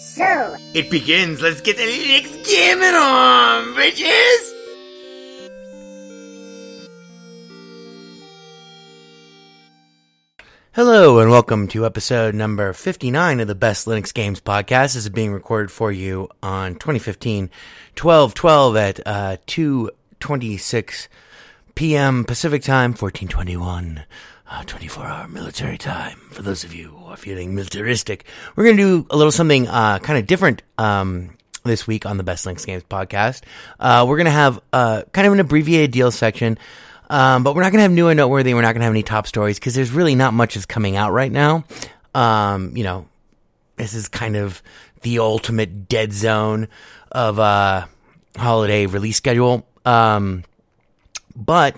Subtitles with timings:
[0.00, 1.42] So, it begins.
[1.42, 4.50] Let's get the Linux gaming on, bitches!
[10.72, 14.94] Hello and welcome to episode number 59 of the Best Linux Games podcast.
[14.94, 17.50] This is being recorded for you on 2015
[17.94, 21.08] 12 12 at uh, 2.26
[21.74, 22.24] p.m.
[22.24, 24.04] Pacific time, 1421 uh,
[24.58, 26.18] 24 hour military time.
[26.32, 28.24] For those of you who are feeling militaristic,
[28.56, 32.16] we're going to do a little something uh, kind of different um, this week on
[32.16, 33.42] the Best Linux Games podcast.
[33.78, 36.58] Uh, we're going to have uh, kind of an abbreviated deal section.
[37.08, 38.54] Um, but we're not going to have new and noteworthy.
[38.54, 40.96] We're not going to have any top stories because there's really not much that's coming
[40.96, 41.64] out right now.
[42.14, 43.06] Um, you know,
[43.76, 44.62] this is kind of
[45.02, 46.68] the ultimate dead zone
[47.10, 47.86] of uh,
[48.36, 49.66] holiday release schedule.
[49.84, 50.44] Um,
[51.34, 51.76] but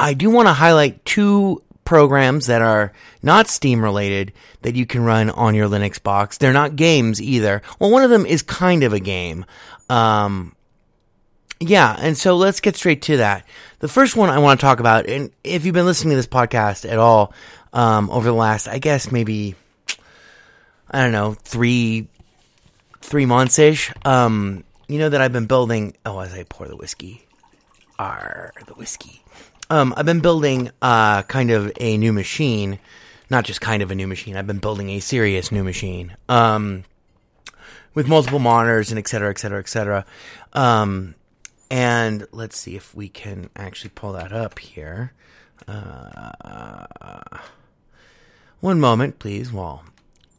[0.00, 5.02] I do want to highlight two programs that are not Steam related that you can
[5.04, 6.36] run on your Linux box.
[6.36, 7.62] They're not games either.
[7.78, 9.46] Well, one of them is kind of a game.
[9.88, 10.54] Um,
[11.60, 13.46] yeah, and so let's get straight to that.
[13.78, 16.26] The first one I want to talk about, and if you've been listening to this
[16.26, 17.32] podcast at all
[17.72, 19.54] um, over the last, I guess maybe,
[20.90, 22.06] I don't know, three
[23.00, 25.96] three months ish, um, you know that I've been building.
[26.04, 27.26] Oh, as I pour the whiskey,
[27.98, 29.22] R the whiskey.
[29.70, 32.78] Um, I've been building uh, kind of a new machine,
[33.28, 34.36] not just kind of a new machine.
[34.36, 36.16] I've been building a serious new machine.
[36.28, 36.84] Um,
[37.94, 40.06] with multiple monitors and et cetera, et cetera, et cetera.
[40.52, 41.16] Um,
[41.70, 45.12] and let's see if we can actually pull that up here.
[45.66, 47.38] Uh,
[48.60, 49.52] one moment, please.
[49.52, 49.84] Well,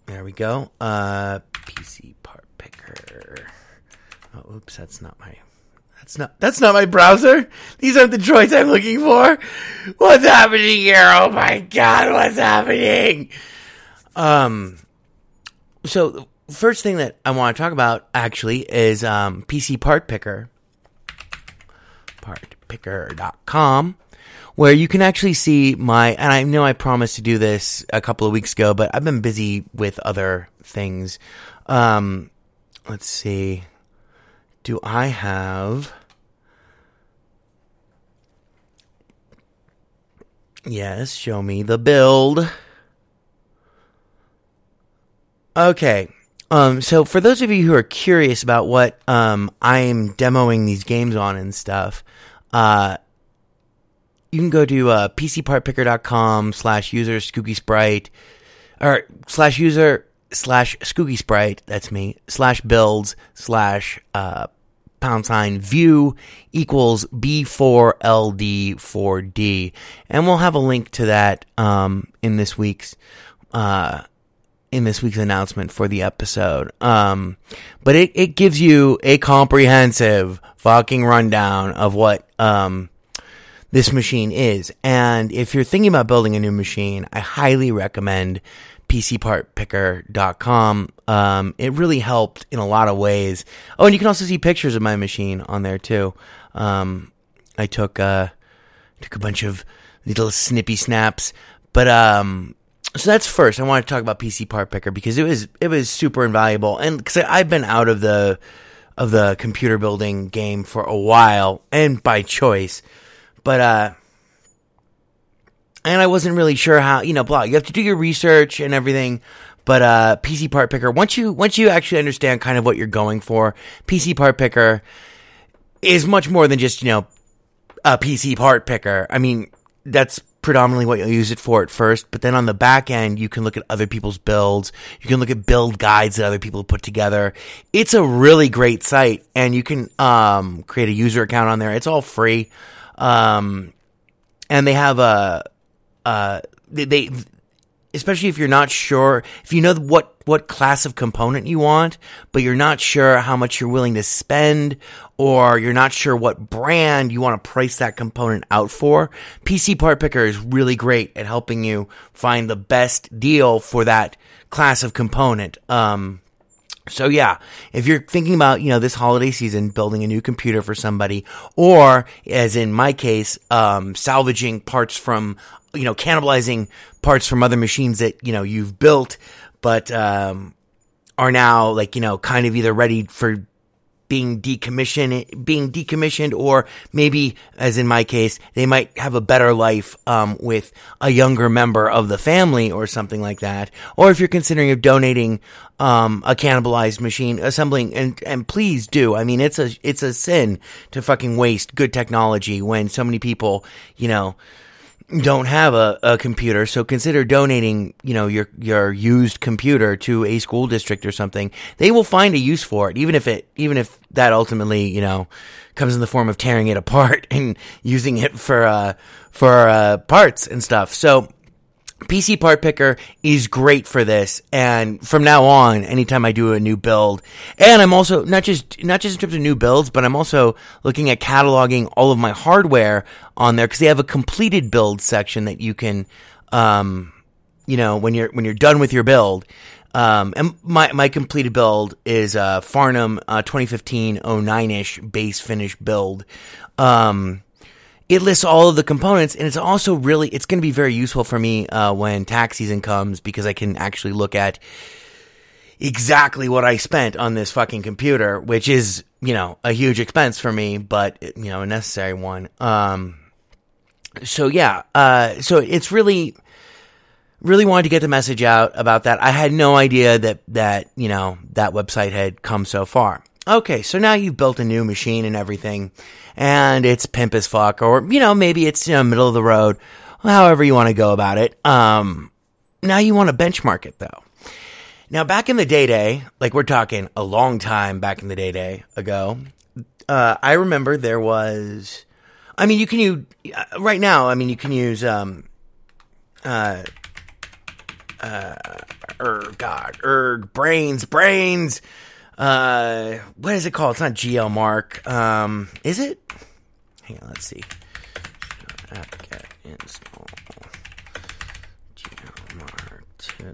[0.05, 0.71] there we go.
[0.79, 3.47] Uh, PC part picker.
[4.33, 5.37] Oh, oops, that's not my.
[5.99, 6.39] That's not.
[6.39, 7.49] That's not my browser.
[7.77, 9.37] These aren't the droids I'm looking for.
[9.97, 11.11] What's happening here?
[11.13, 13.29] Oh my god, what's happening?
[14.15, 14.77] Um.
[15.85, 20.49] So first thing that I want to talk about actually is um, PC part picker
[22.21, 23.95] partpicker.com
[24.55, 28.01] where you can actually see my and I know I promised to do this a
[28.01, 31.17] couple of weeks ago, but I've been busy with other things.
[31.65, 32.29] Um
[32.87, 33.63] let's see.
[34.63, 35.93] Do I have
[40.65, 42.47] Yes, show me the build.
[45.55, 46.09] Okay.
[46.51, 50.83] Um, so for those of you who are curious about what um, I'm demoing these
[50.83, 52.03] games on and stuff,
[52.51, 52.97] uh,
[54.31, 58.09] you can go to uh, pcpartpicker.com slash user skooky sprite
[58.81, 61.61] or slash user slash skooky sprite.
[61.65, 64.47] That's me slash builds slash uh,
[64.99, 66.15] pound sign view
[66.51, 69.71] equals B4LD4D.
[70.09, 72.95] And we'll have a link to that um, in this week's
[73.53, 74.03] uh,
[74.71, 76.71] in this week's announcement for the episode.
[76.79, 77.37] Um,
[77.83, 82.91] but it, it gives you a comprehensive fucking rundown of what um,
[83.71, 84.71] this machine is.
[84.83, 88.41] And if you're thinking about building a new machine, I highly recommend
[88.89, 90.89] PCPartPicker.com.
[91.07, 93.45] Um, it really helped in a lot of ways.
[93.77, 96.13] Oh, and you can also see pictures of my machine on there too.
[96.53, 97.13] Um,
[97.57, 98.27] I took uh,
[98.99, 99.63] took a bunch of
[100.05, 101.31] little snippy snaps,
[101.71, 102.55] but um,
[102.97, 103.59] so that's first.
[103.59, 106.77] I want to talk about PC Part Picker because it was it was super invaluable,
[106.77, 108.39] and because I've been out of the
[108.97, 112.81] of the computer building game for a while, and by choice,
[113.43, 113.93] but uh,
[115.89, 117.43] and I wasn't really sure how you know blah.
[117.43, 119.21] You have to do your research and everything.
[119.65, 122.87] But uh, PC Part Picker, once you once you actually understand kind of what you're
[122.87, 123.55] going for,
[123.87, 124.81] PC Part Picker
[125.81, 127.07] is much more than just you know
[127.83, 129.07] a PC part picker.
[129.09, 129.51] I mean,
[129.85, 133.19] that's predominantly what you'll use it for at first, but then on the back end,
[133.19, 134.71] you can look at other people's builds.
[135.01, 137.33] You can look at build guides that other people put together.
[137.73, 141.71] It's a really great site and you can, um, create a user account on there.
[141.71, 142.49] It's all free.
[142.97, 143.73] Um,
[144.49, 145.43] and they have a,
[146.05, 147.09] uh, they, they,
[147.93, 151.97] especially if you're not sure, if you know what, what class of component you want,
[152.31, 154.77] but you're not sure how much you're willing to spend,
[155.17, 159.09] or you're not sure what brand you want to price that component out for,
[159.43, 164.17] PC Part Picker is really great at helping you find the best deal for that
[164.49, 165.57] class of component.
[165.67, 166.21] Um,
[166.89, 167.37] so yeah,
[167.71, 171.25] if you're thinking about, you know, this holiday season, building a new computer for somebody,
[171.55, 175.37] or as in my case, um, salvaging parts from,
[175.73, 176.67] you know, cannibalizing
[177.01, 179.17] parts from other machines that, you know, you've built,
[179.61, 180.53] but, um,
[181.17, 183.45] are now like, you know, kind of either ready for
[184.09, 189.53] being decommissioned, being decommissioned, or maybe, as in my case, they might have a better
[189.53, 193.69] life um, with a younger member of the family or something like that.
[193.95, 195.39] Or if you're considering of donating
[195.79, 199.15] um, a cannibalized machine, assembling, and and please do.
[199.15, 200.59] I mean, it's a it's a sin
[200.91, 203.63] to fucking waste good technology when so many people,
[203.95, 204.35] you know
[205.17, 210.25] don't have a, a computer, so consider donating, you know, your your used computer to
[210.25, 211.51] a school district or something.
[211.77, 215.01] They will find a use for it, even if it even if that ultimately, you
[215.01, 215.27] know,
[215.75, 218.93] comes in the form of tearing it apart and using it for uh
[219.31, 220.93] for uh parts and stuff.
[220.93, 221.27] So
[221.99, 226.59] PC Part Picker is great for this, and from now on, anytime I do a
[226.59, 227.21] new build,
[227.57, 230.55] and I'm also not just not just in terms of new builds, but I'm also
[230.83, 233.05] looking at cataloging all of my hardware
[233.35, 236.05] on there because they have a completed build section that you can,
[236.51, 237.13] um,
[237.65, 239.45] you know, when you're when you're done with your build.
[239.93, 246.25] Um, and my, my completed build is a Farnham uh, 2015 09-ish base finish build.
[246.77, 247.41] Um,
[248.09, 250.93] it lists all of the components and it's also really it's going to be very
[250.93, 254.59] useful for me uh, when tax season comes because i can actually look at
[255.79, 260.39] exactly what i spent on this fucking computer which is you know a huge expense
[260.39, 262.49] for me but you know a necessary one.
[262.59, 263.15] Um
[264.23, 266.35] so yeah uh so it's really
[267.41, 269.21] really wanted to get the message out about that.
[269.21, 273.81] I had no idea that that you know that website had come so far okay
[273.81, 275.91] so now you've built a new machine and everything
[276.39, 279.43] and it's pimp as fuck, or you know maybe it's you know middle of the
[279.43, 279.77] road,
[280.23, 281.59] however you want to go about it.
[281.65, 282.31] Um,
[282.81, 284.23] now you want to benchmark it though.
[285.09, 288.37] Now back in the day day, like we're talking a long time back in the
[288.37, 289.37] day day ago,
[290.07, 292.05] uh, I remember there was,
[292.57, 294.29] I mean you can use uh, right now.
[294.29, 295.43] I mean you can use um,
[296.45, 296.83] uh,
[298.21, 298.55] uh,
[299.19, 301.81] er, God, erg, brains, brains
[302.39, 303.91] uh, what is it called?
[303.91, 305.05] It's not GL Mark.
[305.05, 306.19] Um, is it?
[307.03, 307.61] Hang on, let's see.
[308.91, 310.25] Apt-get install
[311.97, 313.03] GL Mark.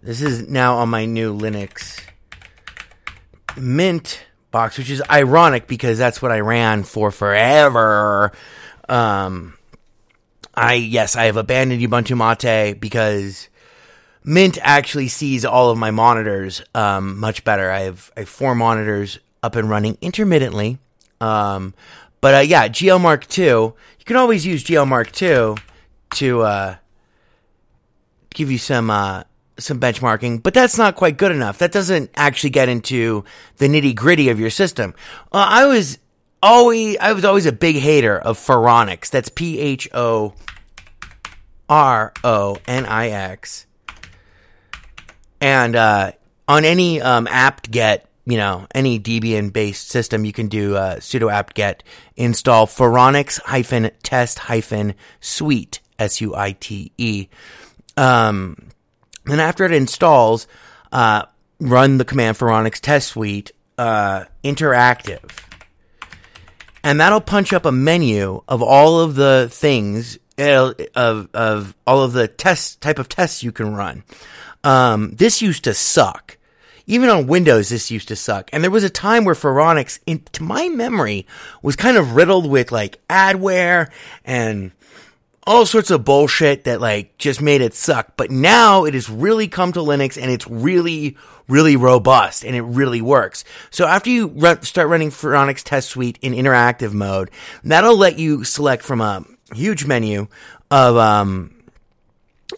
[0.04, 2.00] This is now on my new Linux
[3.58, 8.32] Mint box, which is ironic because that's what I ran for forever.
[8.88, 9.56] Um,
[10.54, 13.50] I yes, I have abandoned Ubuntu Mate because
[14.26, 17.70] Mint actually sees all of my monitors um, much better.
[17.70, 20.80] I have, I have four monitors up and running intermittently.
[21.22, 21.76] Um,
[22.22, 23.46] but uh, yeah, GL Mark II.
[23.46, 25.56] You can always use GL Mark II
[26.16, 26.76] to uh,
[28.34, 29.24] give you some uh,
[29.58, 31.60] some benchmarking, but that's not quite good enough.
[31.60, 33.24] That doesn't actually get into
[33.58, 34.96] the nitty gritty of your system.
[35.32, 36.00] Uh, I was
[36.42, 39.10] always, I was always a big hater of Phoronix.
[39.10, 40.34] That's P H O
[41.70, 43.66] R O N I X.
[45.46, 46.12] And uh,
[46.48, 51.32] on any um, apt-get, you know, any Debian based system, you can do uh, sudo
[51.32, 51.84] apt-get
[52.16, 57.28] install Phoronix hyphen test hyphen suite S U I T E.
[57.96, 58.70] Um,
[59.28, 60.48] and after it installs,
[60.92, 61.26] uh,
[61.60, 65.30] run the command Phoronix test suite uh, interactive.
[66.84, 72.14] And that'll punch up a menu of all of the things of of all of
[72.14, 74.04] the test type of tests you can run.
[74.64, 76.38] Um, this used to suck.
[76.88, 78.50] Even on Windows, this used to suck.
[78.54, 81.26] And there was a time where Phoronix, in, to my memory,
[81.64, 83.90] was kind of riddled with like adware
[84.24, 84.72] and
[85.48, 88.14] all sorts of bullshit that like just made it suck.
[88.18, 92.62] But now it has really come to Linux and it's really, really robust and it
[92.62, 93.44] really works.
[93.72, 97.32] So after you run, start running Phoronix Test Suite in interactive mode,
[97.64, 100.28] that'll let you select from a huge menu
[100.72, 101.54] of, um,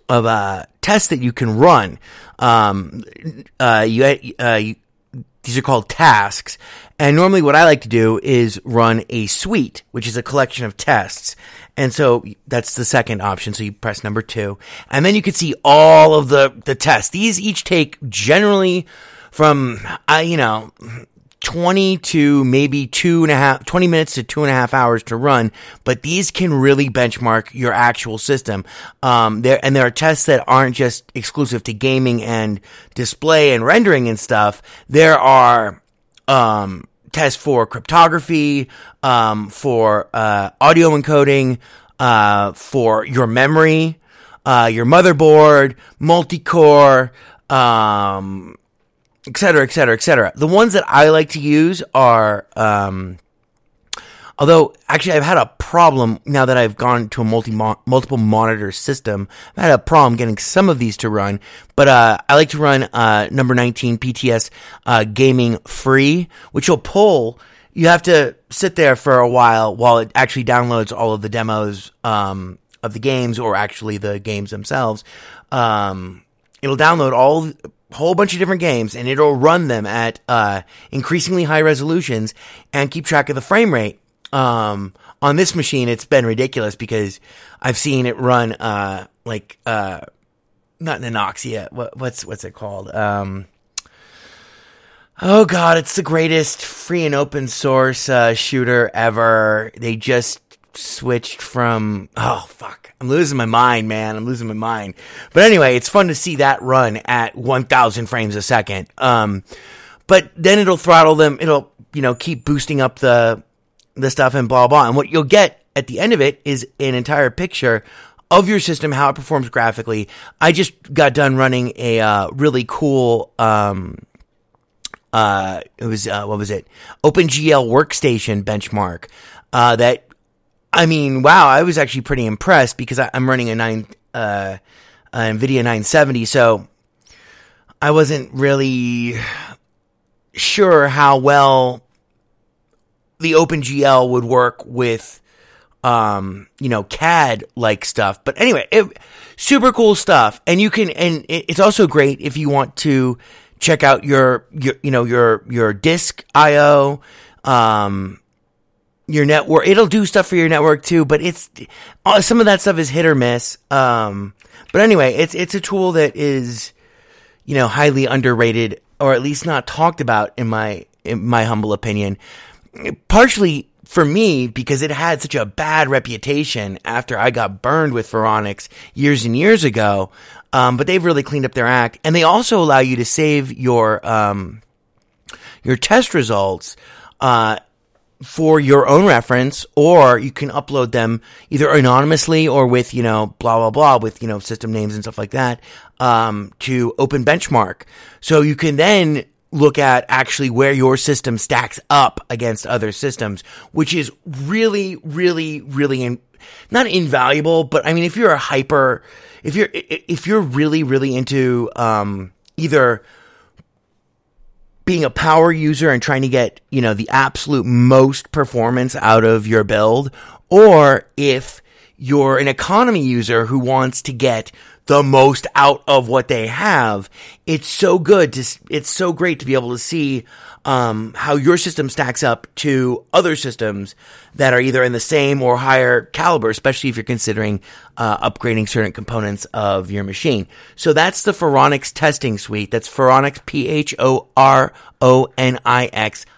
[0.07, 1.99] of, uh, tests that you can run.
[2.39, 3.03] Um,
[3.59, 4.75] uh, you, uh, you,
[5.43, 6.57] these are called tasks.
[6.99, 10.65] And normally what I like to do is run a suite, which is a collection
[10.65, 11.35] of tests.
[11.77, 13.53] And so that's the second option.
[13.53, 14.57] So you press number two
[14.89, 17.11] and then you can see all of the, the tests.
[17.11, 18.87] These each take generally
[19.31, 20.73] from, uh, you know,
[21.47, 25.01] 20 to maybe two and a half, 20 minutes to two and a half hours
[25.01, 25.49] to run,
[25.85, 28.65] but these can really benchmark your actual system.
[29.01, 32.59] Um, there, and there are tests that aren't just exclusive to gaming and
[32.95, 34.61] display and rendering and stuff.
[34.89, 35.81] There are,
[36.27, 38.67] um, tests for cryptography,
[39.01, 41.59] um, for, uh, audio encoding,
[41.97, 44.01] uh, for your memory,
[44.45, 47.13] uh, your motherboard, multi-core,
[47.49, 48.57] um,
[49.27, 50.31] et cetera, et cetera, et cetera.
[50.35, 53.17] The ones that I like to use are, um,
[54.39, 58.71] although actually I've had a problem now that I've gone to a multi multiple monitor
[58.71, 59.27] system.
[59.55, 61.39] I've had a problem getting some of these to run,
[61.75, 64.49] but uh, I like to run uh, number 19 PTS
[64.85, 67.39] uh, Gaming Free, which will pull.
[67.73, 71.29] You have to sit there for a while while it actually downloads all of the
[71.29, 75.03] demos um, of the games, or actually the games themselves.
[75.51, 76.23] Um,
[76.61, 77.51] it'll download all
[77.91, 82.33] whole bunch of different games and it'll run them at uh, increasingly high resolutions
[82.73, 83.99] and keep track of the frame rate.
[84.33, 87.19] Um, on this machine, it's been ridiculous because
[87.61, 90.01] I've seen it run uh, like uh,
[90.79, 91.71] not Nanoxia.
[91.71, 92.93] What, what's what's it called?
[92.93, 93.45] Um,
[95.21, 99.71] oh god, it's the greatest free and open source uh, shooter ever.
[99.77, 100.41] They just
[100.77, 102.93] switched from oh fuck.
[103.01, 104.15] I'm losing my mind man.
[104.15, 104.95] I'm losing my mind.
[105.33, 108.87] But anyway it's fun to see that run at 1000 frames a second.
[108.97, 109.43] Um
[110.05, 111.37] but then it'll throttle them.
[111.41, 113.43] It'll you know keep boosting up the
[113.95, 114.87] the stuff and blah blah.
[114.87, 117.83] And what you'll get at the end of it is an entire picture
[118.29, 120.09] of your system how it performs graphically.
[120.39, 123.99] I just got done running a uh, really cool um
[125.13, 126.67] uh it was uh, what was it?
[127.03, 129.05] Opengl workstation benchmark
[129.53, 130.06] uh, that
[130.71, 134.57] I mean, wow, I was actually pretty impressed because I, am running a nine, uh,
[135.13, 136.67] NVIDIA 970, so
[137.81, 139.15] I wasn't really
[140.33, 141.83] sure how well
[143.19, 145.21] the OpenGL would work with,
[145.83, 148.23] um, you know, CAD like stuff.
[148.23, 148.97] But anyway, it,
[149.35, 150.41] super cool stuff.
[150.45, 153.17] And you can, and it's also great if you want to
[153.59, 157.01] check out your, your, you know, your, your disk IO,
[157.43, 158.19] um,
[159.07, 159.67] your network.
[159.67, 161.49] It'll do stuff for your network too, but it's
[162.05, 163.57] uh, some of that stuff is hit or miss.
[163.71, 164.33] Um,
[164.71, 166.73] but anyway, it's it's a tool that is,
[167.45, 171.73] you know, highly underrated or at least not talked about in my in my humble
[171.73, 172.17] opinion.
[173.07, 178.11] Partially for me because it had such a bad reputation after I got burned with
[178.11, 180.11] Phoronix years and years ago.
[180.53, 183.53] Um, but they've really cleaned up their act, and they also allow you to save
[183.53, 184.61] your um,
[185.63, 186.77] your test results
[187.19, 187.57] uh,
[188.23, 193.35] for your own reference, or you can upload them either anonymously or with, you know,
[193.39, 195.59] blah, blah, blah, with, you know, system names and stuff like that,
[195.99, 197.83] um, to Open Benchmark.
[198.19, 203.43] So you can then look at actually where your system stacks up against other systems,
[203.71, 206.19] which is really, really, really in,
[206.71, 209.03] not invaluable, but I mean, if you're a hyper,
[209.43, 213.03] if you're, if you're really, really into, um, either
[214.87, 219.25] being a power user and trying to get, you know, the absolute most performance out
[219.25, 220.09] of your build,
[220.49, 221.61] or if
[221.97, 224.49] you're an economy user who wants to get
[224.85, 227.09] the most out of what they have.
[227.45, 230.23] It's so good to, it's so great to be able to see,
[230.67, 233.95] um, how your system stacks up to other systems
[234.35, 237.61] that are either in the same or higher caliber, especially if you're considering,
[237.95, 240.45] uh, upgrading certain components of your machine.
[240.75, 242.69] So that's the Phoronix testing suite.
[242.69, 243.95] That's Phoronix, P-H-O-R-O-N-I-X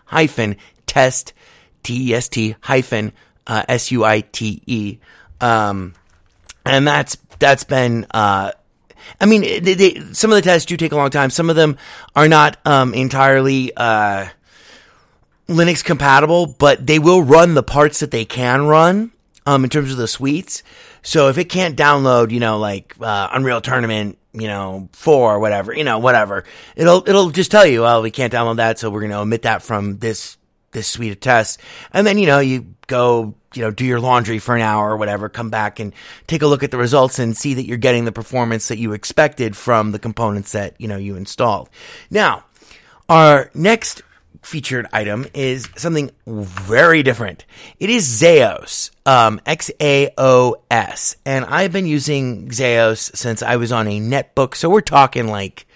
[0.05, 0.55] hyphen
[0.85, 1.33] test,
[1.81, 3.13] T-E-S-T hyphen,
[3.47, 4.99] uh, S-U-I-T-E.
[5.41, 5.95] Um,
[6.65, 8.51] and that's that's been uh
[9.19, 11.29] I mean, they, they, some of the tests do take a long time.
[11.29, 11.77] Some of them
[12.15, 14.27] are not um, entirely uh,
[15.47, 19.11] Linux compatible, but they will run the parts that they can run
[19.45, 20.63] um, in terms of the suites.
[21.01, 25.39] So if it can't download, you know, like uh, Unreal Tournament, you know, four or
[25.39, 26.43] whatever, you know, whatever,
[26.75, 29.43] it'll it'll just tell you, oh, we can't download that, so we're going to omit
[29.43, 30.37] that from this
[30.71, 31.57] this suite of tests.
[31.93, 34.97] And then you know you go you know do your laundry for an hour or
[34.97, 35.93] whatever, come back and
[36.27, 38.93] take a look at the results and see that you're getting the performance that you
[38.93, 41.69] expected from the components that you know you installed.
[42.09, 42.45] Now,
[43.07, 44.03] our next
[44.41, 47.45] featured item is something very different.
[47.79, 51.15] It is XaoS, um, X-A-O-S.
[51.25, 54.55] And I've been using XaoS since I was on a netbook.
[54.55, 55.67] So we're talking like,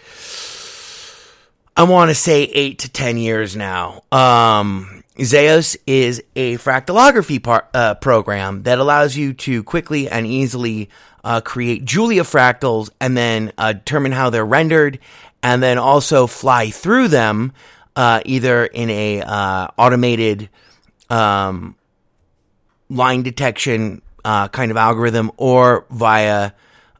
[1.76, 4.04] I want to say eight to 10 years now.
[4.12, 10.90] Um, XaoS is a fractalography par- uh, program that allows you to quickly and easily
[11.24, 15.00] uh, create Julia fractals and then uh, determine how they're rendered
[15.42, 17.54] and then also fly through them
[17.96, 20.50] uh, either in a uh, automated
[21.10, 21.76] um,
[22.88, 26.52] line detection uh, kind of algorithm or via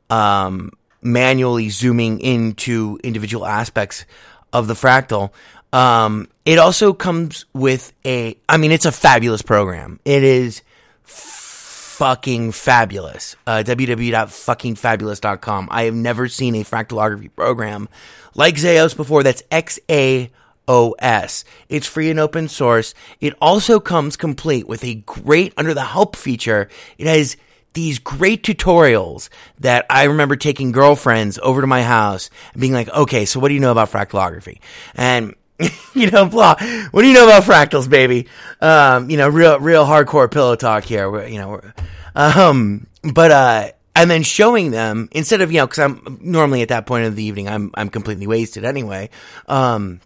[0.10, 0.72] um,
[1.04, 4.06] manually zooming into individual aspects
[4.54, 5.32] of the fractal.
[5.74, 10.00] Um, it also comes with a, I mean, it's a fabulous program.
[10.06, 10.62] It is
[11.04, 13.36] fucking fabulous.
[13.48, 15.68] Uh, www.fuckingfabulous.com.
[15.72, 17.90] I have never seen a fractalography program
[18.36, 19.24] like XaoS before.
[19.24, 20.32] That's X A
[20.68, 21.44] O S.
[21.70, 22.94] It's free and open source.
[23.20, 26.70] It also comes complete with a great under the help feature.
[26.98, 27.38] It has
[27.74, 32.90] these great tutorials that I remember taking girlfriends over to my house and being like,
[32.90, 34.60] okay, so what do you know about fractalography?
[34.96, 35.36] And
[35.94, 36.56] you know, blah.
[36.92, 38.28] What do you know about fractals, baby?
[38.62, 41.10] Um, you know, real, real hardcore pillow talk here.
[41.10, 41.74] We're, you know, we're,
[42.16, 46.70] um, but, uh, and then showing them instead of, you know, cause I'm normally at
[46.70, 49.10] that point of the evening, I'm, I'm completely wasted anyway.
[49.48, 50.02] Um,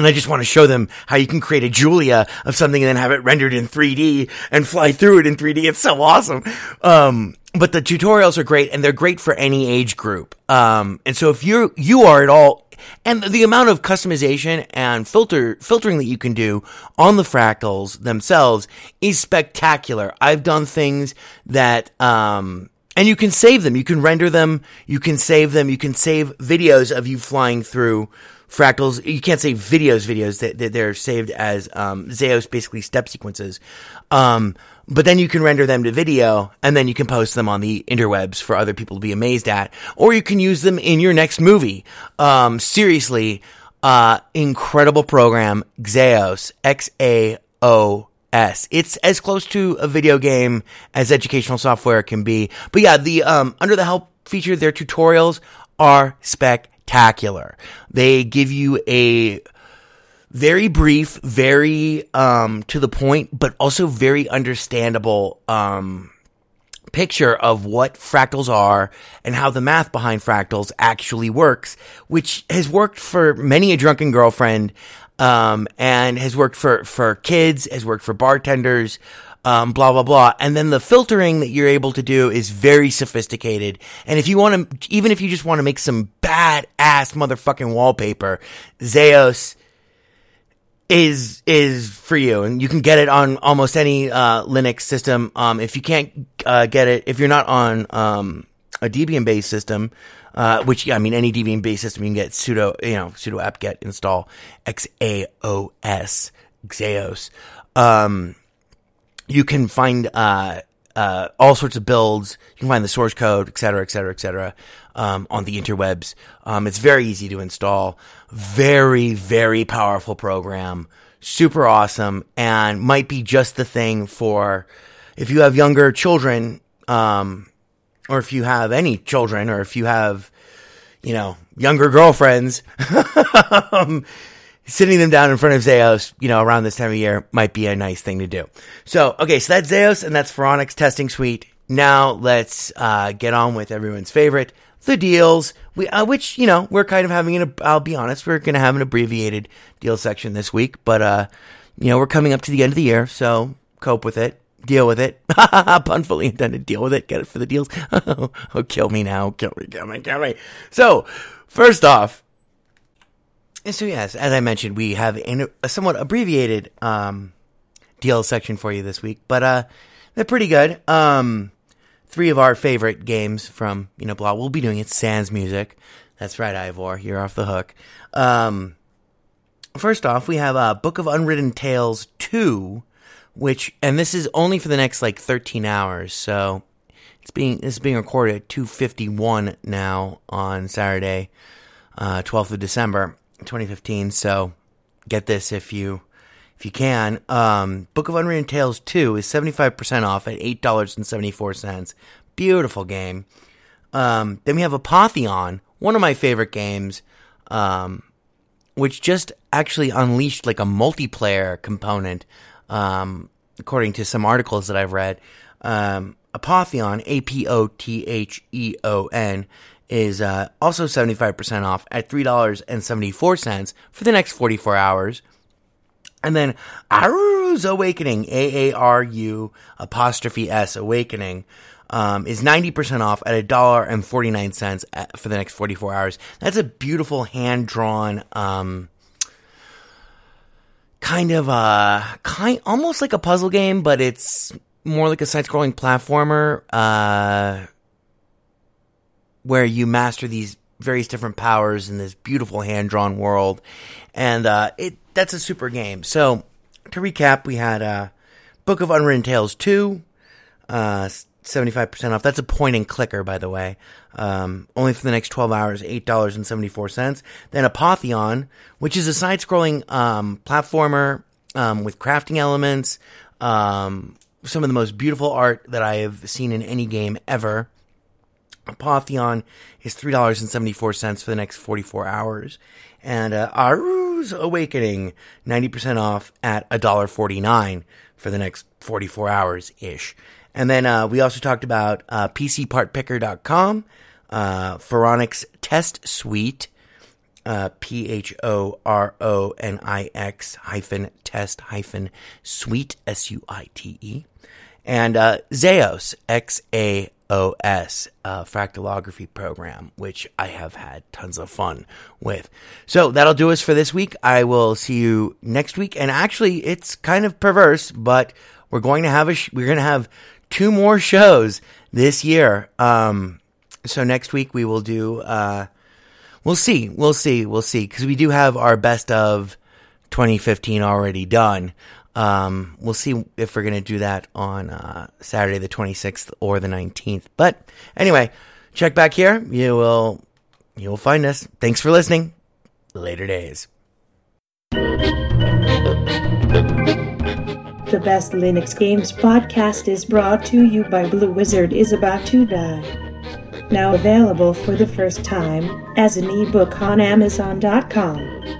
[0.00, 2.82] and I just want to show them how you can create a Julia of something
[2.82, 5.64] and then have it rendered in 3D and fly through it in 3D.
[5.64, 6.42] It's so awesome.
[6.80, 10.34] Um, but the tutorials are great and they're great for any age group.
[10.50, 12.66] Um, and so if you're, you are at all,
[13.04, 16.64] and the amount of customization and filter, filtering that you can do
[16.96, 18.68] on the fractals themselves
[19.02, 20.14] is spectacular.
[20.18, 23.76] I've done things that, um, and you can save them.
[23.76, 24.62] You can render them.
[24.86, 25.68] You can save them.
[25.68, 28.08] You can save videos of you flying through
[28.50, 29.04] fractals.
[29.04, 33.60] You can't say videos, videos that they're saved as, um, XaoS basically step sequences.
[34.10, 34.56] Um,
[34.88, 37.60] but then you can render them to video and then you can post them on
[37.60, 40.98] the interwebs for other people to be amazed at, or you can use them in
[40.98, 41.84] your next movie.
[42.18, 43.40] Um, seriously,
[43.84, 47.38] uh, incredible program, XaoS, X-A-O-S.
[48.70, 52.50] It's as close to a video game as educational software can be.
[52.72, 55.38] But yeah, the, um, under the help feature, their tutorials
[55.78, 56.66] are spectacular.
[57.90, 59.40] They give you a,
[60.30, 66.10] very brief, very um, to the point, but also very understandable um,
[66.92, 68.90] picture of what fractals are
[69.24, 71.76] and how the math behind fractals actually works,
[72.08, 74.72] which has worked for many a drunken girlfriend
[75.18, 78.98] um, and has worked for for kids, has worked for bartenders.
[79.42, 82.90] Um, blah blah blah, and then the filtering that you're able to do is very
[82.90, 83.78] sophisticated.
[84.04, 87.12] And if you want to, even if you just want to make some bad ass
[87.12, 88.38] motherfucking wallpaper,
[88.80, 89.56] XaoS
[90.90, 95.30] is is for you, and you can get it on almost any uh, Linux system.
[95.36, 98.46] Um, if you can't uh, get it, if you're not on um,
[98.82, 99.92] a Debian based system,
[100.34, 103.06] uh, which yeah, I mean any Debian based system, you can get sudo you know
[103.10, 104.28] sudo apt-get install
[104.66, 106.32] x a o s
[106.66, 107.30] XaoS.
[107.76, 108.34] Um,
[109.30, 110.60] you can find uh,
[110.96, 112.36] uh, all sorts of builds.
[112.56, 114.54] You can find the source code, et cetera, et cetera, et cetera,
[114.94, 116.14] um, on the interwebs.
[116.44, 117.98] Um, it's very easy to install.
[118.30, 120.88] Very, very powerful program.
[121.20, 124.66] Super awesome and might be just the thing for
[125.16, 127.46] if you have younger children, um,
[128.08, 130.30] or if you have any children, or if you have,
[131.02, 132.62] you know, younger girlfriends,
[133.72, 134.04] um,
[134.66, 137.52] sitting them down in front of XaoS, you know, around this time of year might
[137.52, 138.48] be a nice thing to do.
[138.84, 141.46] So, okay, so that's XaoS and that's Phoronix testing suite.
[141.68, 144.52] now let's uh, get on with everyone's favorite,
[144.84, 145.54] the deals.
[145.76, 147.54] We, uh, which you know, we're kind of having an.
[147.62, 149.48] I'll be honest, we're going to have an abbreviated
[149.80, 151.26] deal section this week, but uh,
[151.78, 154.40] you know, we're coming up to the end of the year, so cope with it,
[154.64, 155.20] deal with it.
[155.28, 156.66] Pun fully intended.
[156.66, 157.08] Deal with it.
[157.08, 157.68] Get it for the deals.
[157.92, 158.30] oh,
[158.68, 159.30] kill me now.
[159.30, 159.66] Kill me.
[159.66, 160.00] Kill me.
[160.00, 160.34] Kill me.
[160.70, 161.06] So,
[161.46, 162.22] first off,
[163.70, 167.32] so yes, as I mentioned, we have a somewhat abbreviated um,
[168.00, 169.62] deal section for you this week, but uh,
[170.14, 170.80] they're pretty good.
[170.88, 171.52] Um,
[172.06, 174.34] three of our favorite games from you know blah.
[174.34, 175.78] We'll be doing it sans music.
[176.18, 176.98] That's right, Ivor.
[176.98, 177.74] You're off the hook.
[178.12, 178.76] Um,
[179.76, 182.82] first off, we have uh, Book of Unwritten Tales two,
[183.34, 186.12] which and this is only for the next like 13 hours.
[186.12, 186.62] So
[187.22, 191.30] it's being is being recorded at 2:51 now on Saturday,
[191.96, 194.10] uh, 12th of December, 2015.
[194.10, 194.52] So
[195.08, 196.02] get this if you
[196.60, 197.20] if you can.
[197.28, 201.94] Um, Book of Unwritten Tales 2 is 75% off at $8.74.
[202.36, 203.24] Beautiful game.
[203.94, 207.00] Um, then we have Apotheon, one of my favorite games,
[207.50, 208.02] um,
[208.74, 212.26] which just actually unleashed like a multiplayer component,
[212.68, 215.18] um, according to some articles that I've read.
[215.62, 219.46] Um, Apotheon, A P O T H E O N,
[219.90, 225.22] is uh, also 75% off at $3.74 for the next 44 hours.
[226.22, 226.54] And then
[226.90, 231.44] Aaru's Awakening, A A R U apostrophe S Awakening,
[231.88, 236.18] um, is 90% off at $1.49 for the next 44 hours.
[236.38, 238.88] That's a beautiful hand drawn, um,
[241.00, 244.52] kind of a, kind, almost like a puzzle game, but it's
[244.84, 247.66] more like a side scrolling platformer, uh,
[249.42, 253.60] where you master these various different powers in this beautiful hand drawn world.
[254.14, 256.02] And, uh, it, that's a super game.
[256.02, 256.44] So,
[256.92, 258.08] to recap, we had, uh,
[258.64, 260.02] Book of Unwritten Tales 2,
[260.68, 261.08] uh,
[261.44, 262.22] 75% off.
[262.22, 263.76] That's a point and clicker, by the way.
[264.14, 267.22] Um, only for the next 12 hours, $8.74.
[267.50, 268.48] Then Apotheon,
[268.78, 271.22] which is a side scrolling, um, platformer,
[271.54, 272.98] um, with crafting elements,
[273.40, 277.68] um, some of the most beautiful art that I have seen in any game ever.
[278.66, 279.42] Apotheon
[279.82, 282.58] is $3.74 for the next 44 hours.
[283.02, 285.14] And, uh, Aaru's Awakening,
[285.46, 287.82] 90% off at $1.49
[288.16, 290.14] for the next 44 hours ish.
[290.54, 293.84] And then uh, we also talked about uh, PCPartPicker.com,
[294.30, 296.68] uh, Phoronix Test Suite,
[297.46, 302.10] uh, P H O R O N I X hyphen test hyphen
[302.42, 304.24] suite, S U I T E,
[304.84, 305.38] and uh,
[306.28, 311.86] X A O S, uh, fractalography program, which I have had tons of fun
[312.20, 312.50] with.
[312.86, 314.14] So that'll do us for this week.
[314.22, 315.98] I will see you next week.
[315.98, 318.32] And actually, it's kind of perverse, but
[318.70, 320.08] we're going to have a sh- we're going to have
[320.50, 321.62] two more shows
[321.92, 322.68] this year.
[322.78, 323.40] Um,
[323.86, 325.66] so next week we will do, uh,
[326.44, 329.56] we'll see, we'll see, we'll see, because we do have our best of
[330.10, 331.72] 2015 already done.
[332.14, 336.58] Um, we'll see if we're going to do that on uh, Saturday the 26th or
[336.58, 337.24] the 19th.
[337.36, 338.30] But anyway,
[338.74, 339.42] check back here.
[339.50, 340.24] You will
[340.76, 341.46] you will find us.
[341.60, 342.32] Thanks for listening.
[342.94, 343.68] Later days.
[347.90, 352.46] The Best Linux Games podcast is brought to you by Blue Wizard is about to
[352.46, 352.82] die.
[353.70, 358.59] Now available for the first time as an ebook on Amazon.com.